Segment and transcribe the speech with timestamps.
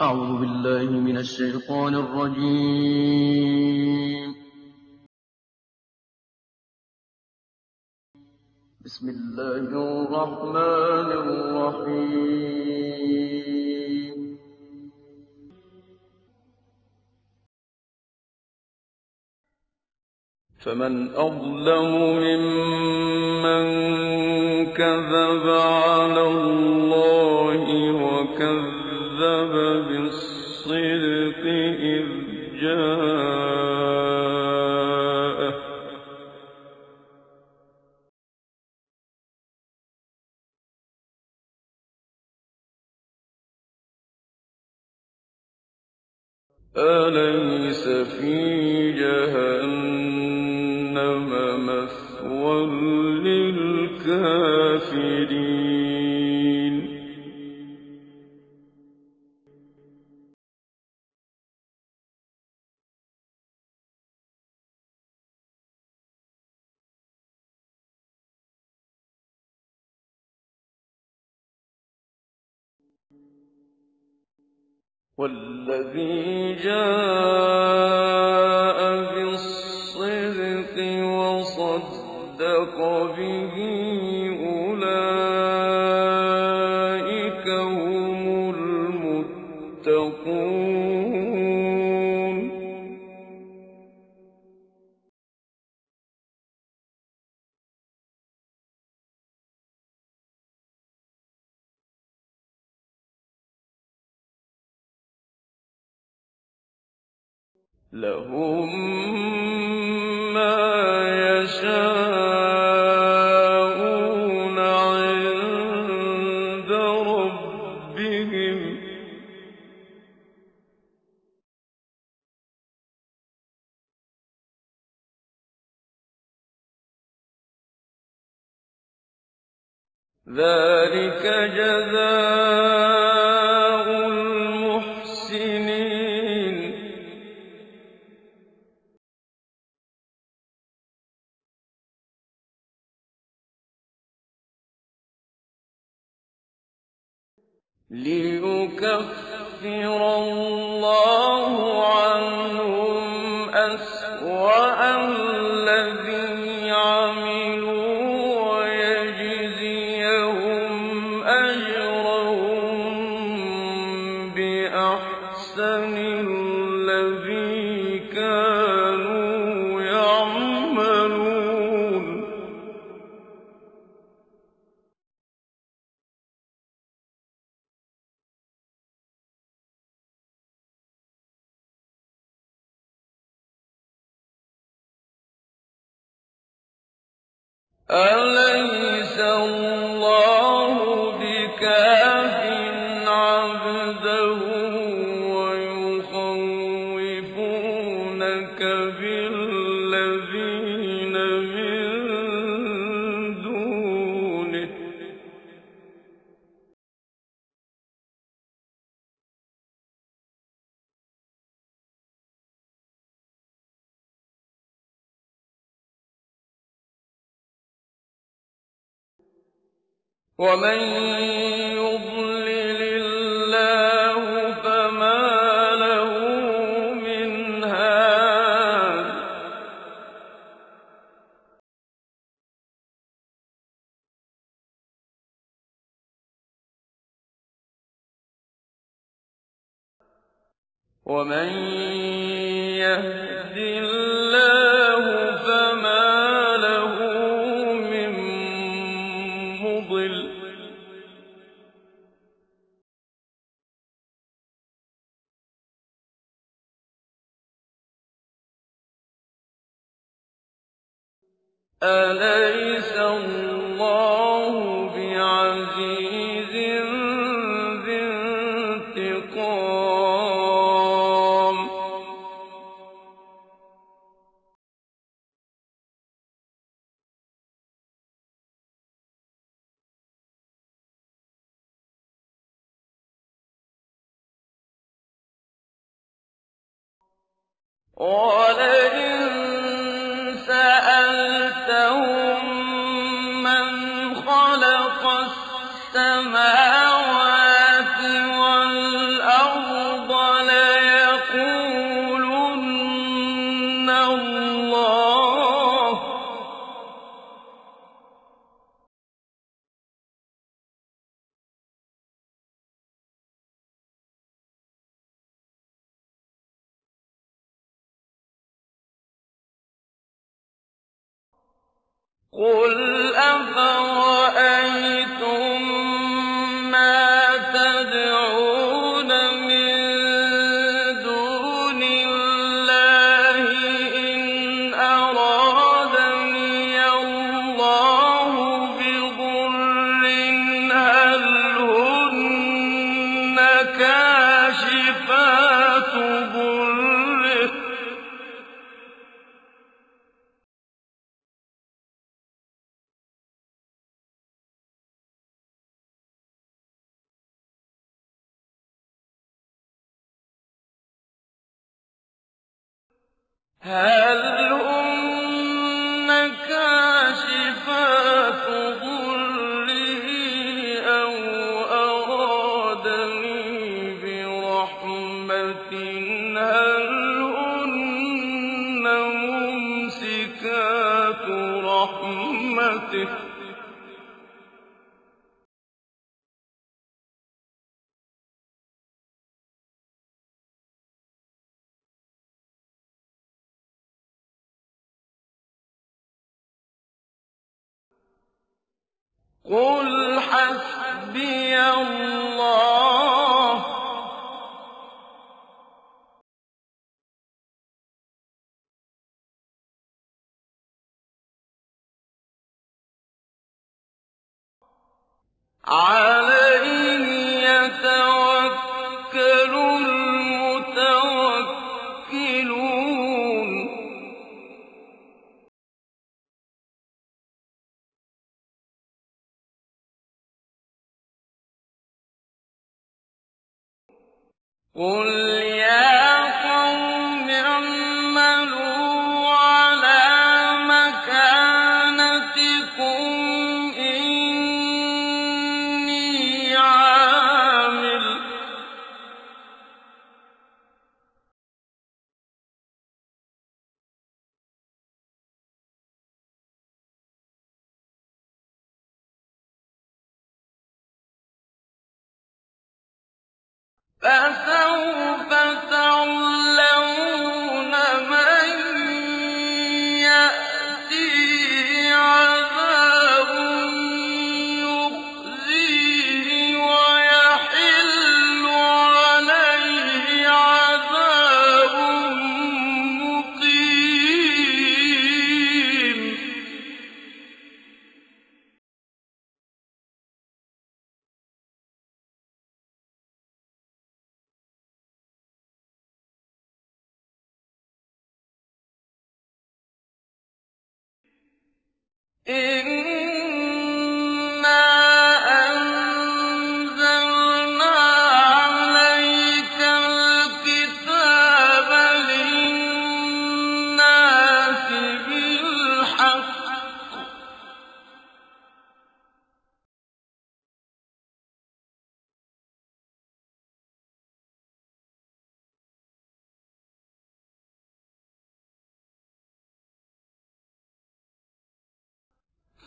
[0.00, 2.36] أعوذ بالله من الشيطان الرجيم.
[8.84, 12.36] بسم الله الرحمن الرحيم.
[20.58, 21.88] فمن أظلم
[22.26, 23.66] ممن
[24.76, 25.35] كذب
[31.48, 32.06] إذ
[32.60, 33.06] جاءه
[46.76, 50.16] أليس في جهنم
[51.66, 52.66] مثوى
[53.24, 54.56] للكافرين
[75.18, 77.95] والذي جاء
[107.92, 108.68] لهم
[110.34, 110.58] ما
[111.42, 112.26] يشاءون
[114.58, 115.66] عند
[117.06, 118.76] ربهم.
[130.28, 131.15] ذلك
[147.90, 149.06] ليكفر
[149.64, 150.65] الله
[187.90, 188.35] أَلَيْسَ
[220.38, 220.80] وَمَن
[221.80, 225.22] يُضْلِلِ اللَّهُ فَمَا
[225.80, 226.10] لَهُ
[226.94, 227.64] مِنْ
[241.06, 242.05] وَمَن
[261.86, 264.54] أَلَيْسَ اللَّهُ
[264.96, 266.54] بِعَزِيزٍ
[267.86, 268.02] ذِي
[268.96, 269.56] انتِقَامٍ؟
[322.36, 324.85] قُلْ أَفَرَأَيْتُم
[363.62, 364.85] هل
[399.50, 403.66] قُلْ حَسْبِيَ اللَّهُ ۖ.
[415.68, 416.75] عَلَيْهِ
[434.76, 435.25] قل
[464.06, 465.15] فَسَوْفَ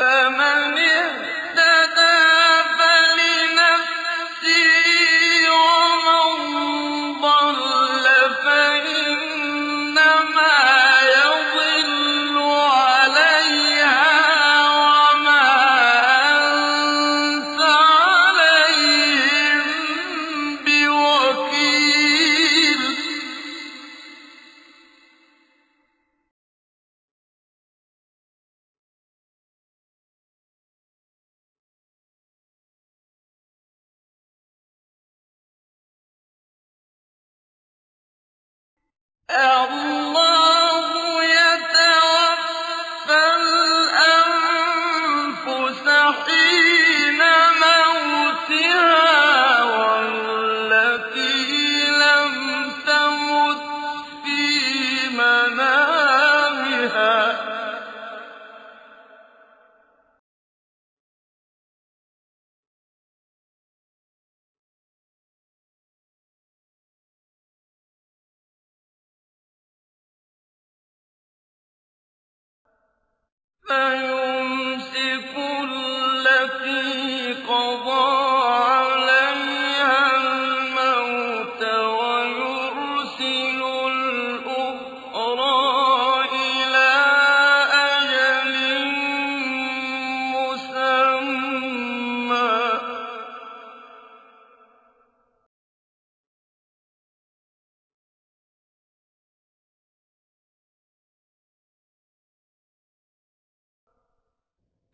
[0.00, 0.78] فَمَنِ
[39.30, 40.29] اللَّهُ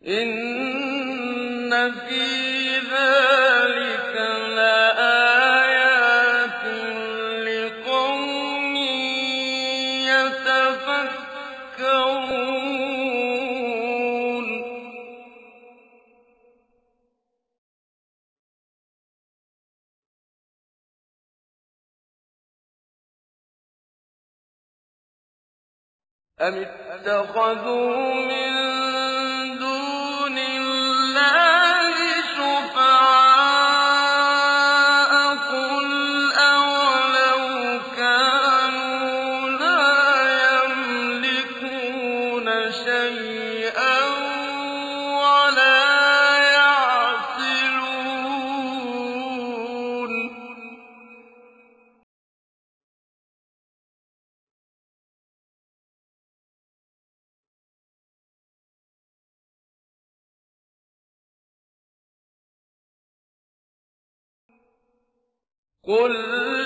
[0.08, 4.14] إِنَّ فِي ذَٰلِكَ
[4.56, 5.84] لَآيَاتٍ
[7.48, 8.74] لِّقَوْمٍ
[10.06, 11.26] يَتَفَكَّرُونَ
[26.40, 28.45] أَمِ اتَّخَذُوا مِن
[65.86, 66.65] قل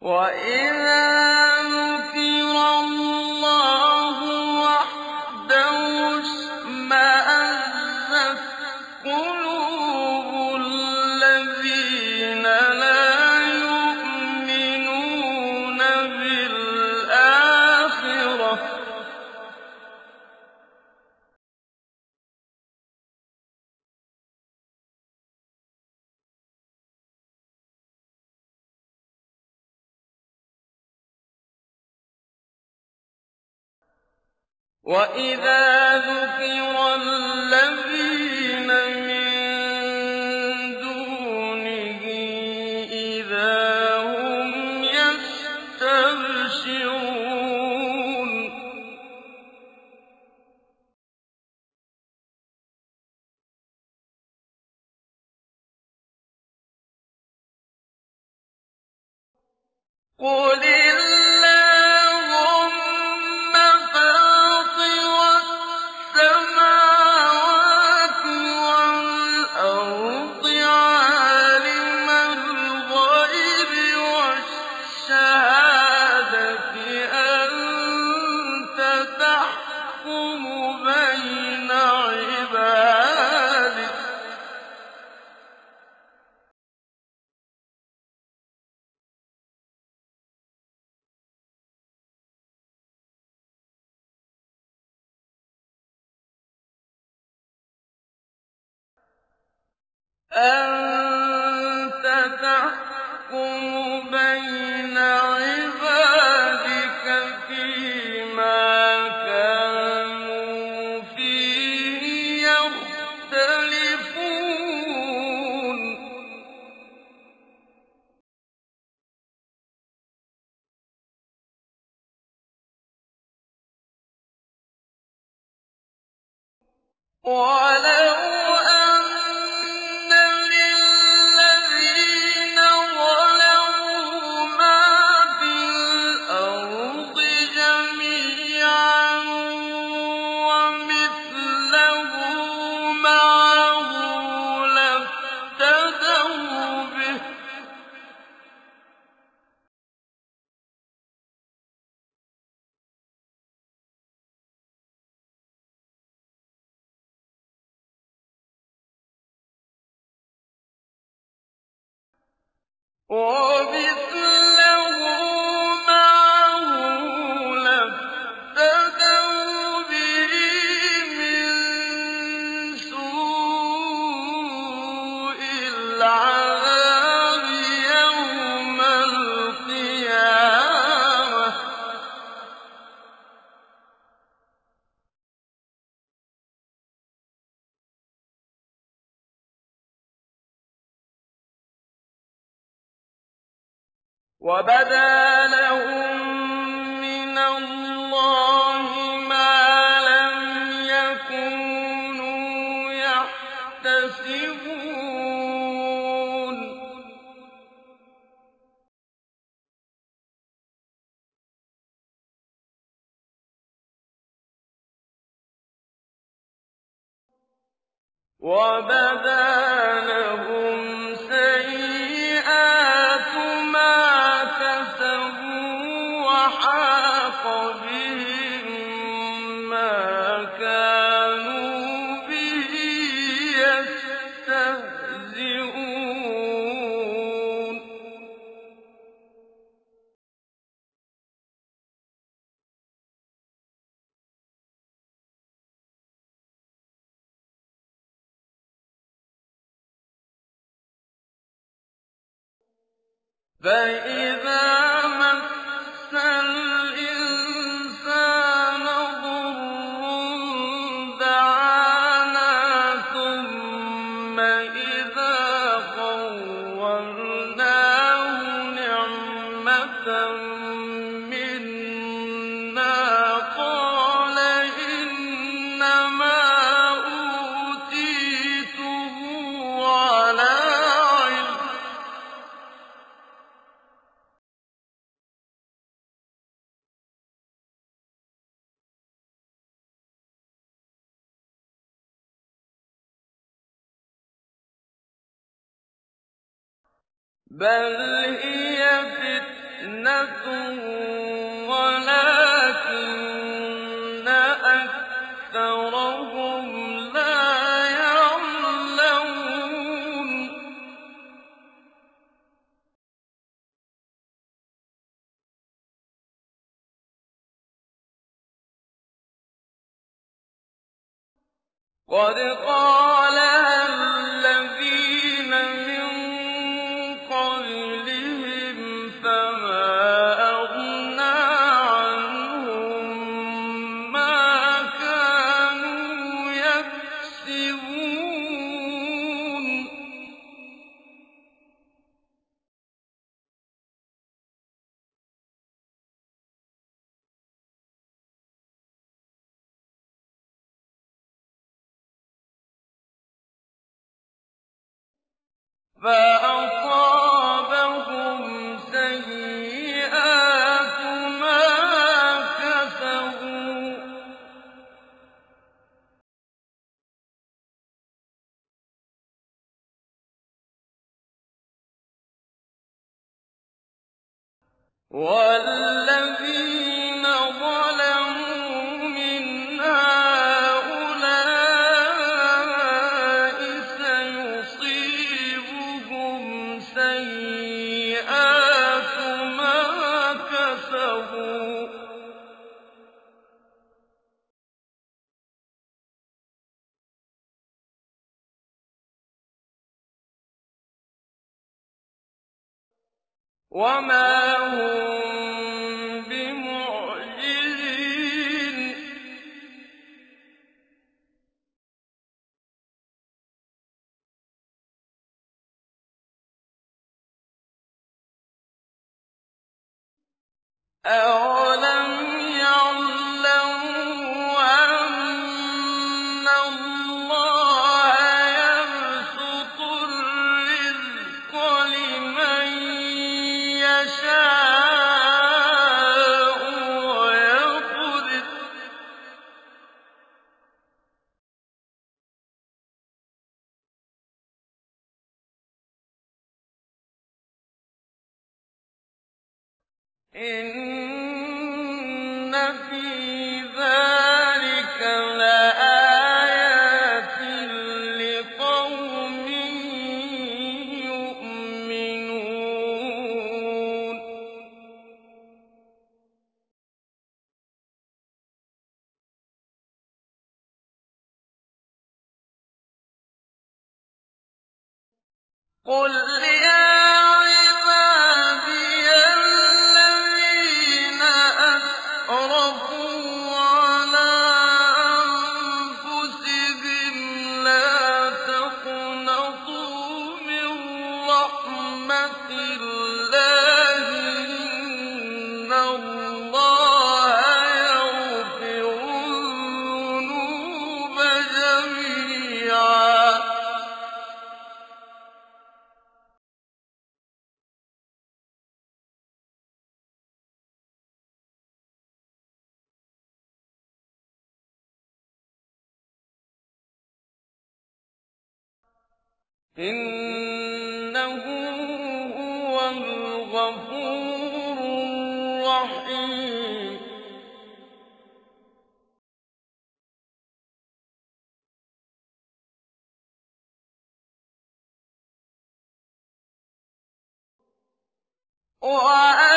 [0.00, 1.37] وَإِذَا
[34.88, 38.27] وَإِذَا ذُكِرَ الَّذِينَ
[100.36, 101.07] أَن
[163.10, 163.77] وَبِ
[194.48, 196.16] وَبَدَا لَهُم
[197.04, 198.82] مِّنَ اللَّهِ
[199.28, 200.36] مَا لَمْ
[200.96, 202.32] يَكُونُوا
[202.92, 204.28] يَحْتَسِبُونَ.
[218.40, 219.67] وَبَدَا
[253.64, 256.37] فَإِذَا مَسَّ
[297.50, 297.96] بَلْ
[298.42, 298.80] هِيَ
[299.16, 300.44] فِتْنَةٌ
[301.70, 303.08] وَلَٰكِنَّ
[304.78, 306.64] أَكْثَرَهُمْ
[307.12, 309.48] لَا يَعْلَمُونَ
[322.08, 323.17] قَدْ قَالَ
[356.02, 357.58] فَأَصَابَهُمْ
[358.92, 360.20] سَيِّئَاتُ
[361.40, 361.64] مَا
[362.58, 364.00] كَسَبُوا ۚ.
[375.10, 376.97] وَالَّذِينَ
[403.70, 407.68] وَمَا هُم بِمُعْجِزِينَ
[452.90, 455.00] فِي ذَٰلِكَ
[519.78, 521.44] إِنَّهُ
[522.38, 524.78] هُوَ الْغَفُورُ
[525.62, 526.98] الرَّحِيمُ.
[538.82, 539.47] وَأَنِيبُوا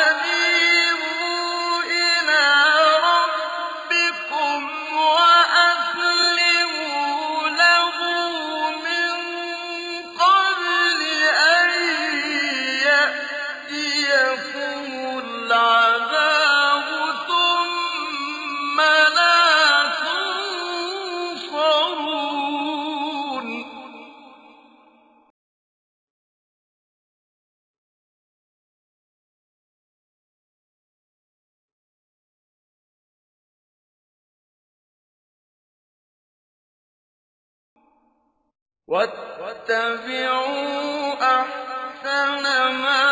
[39.40, 40.82] وَاتَّبِعُوا
[41.22, 42.44] أَحْسَنَ
[42.82, 43.11] مَا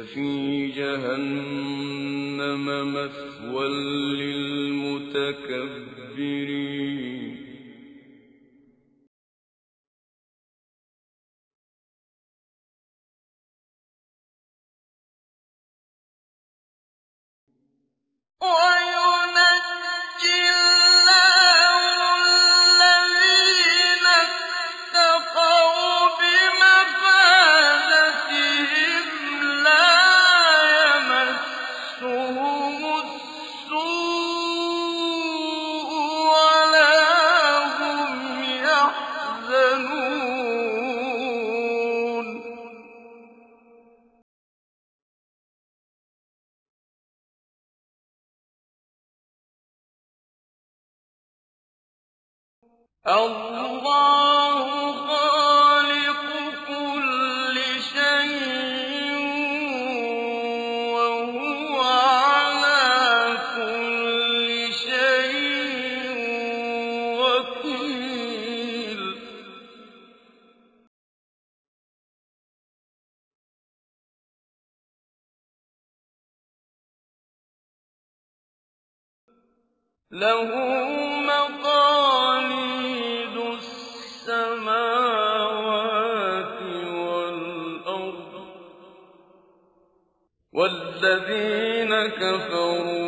[0.00, 1.84] في جهنم
[2.94, 3.68] مثوى
[4.16, 5.32] للمتكبرين.
[18.42, 18.81] وَيَا
[80.12, 80.50] لَّهُ
[84.22, 85.02] السَّمَاوَاتِ
[86.94, 88.46] وَالْأَرْضِ ۗ
[90.52, 93.01] وَالَّذِينَ كَفَرُوا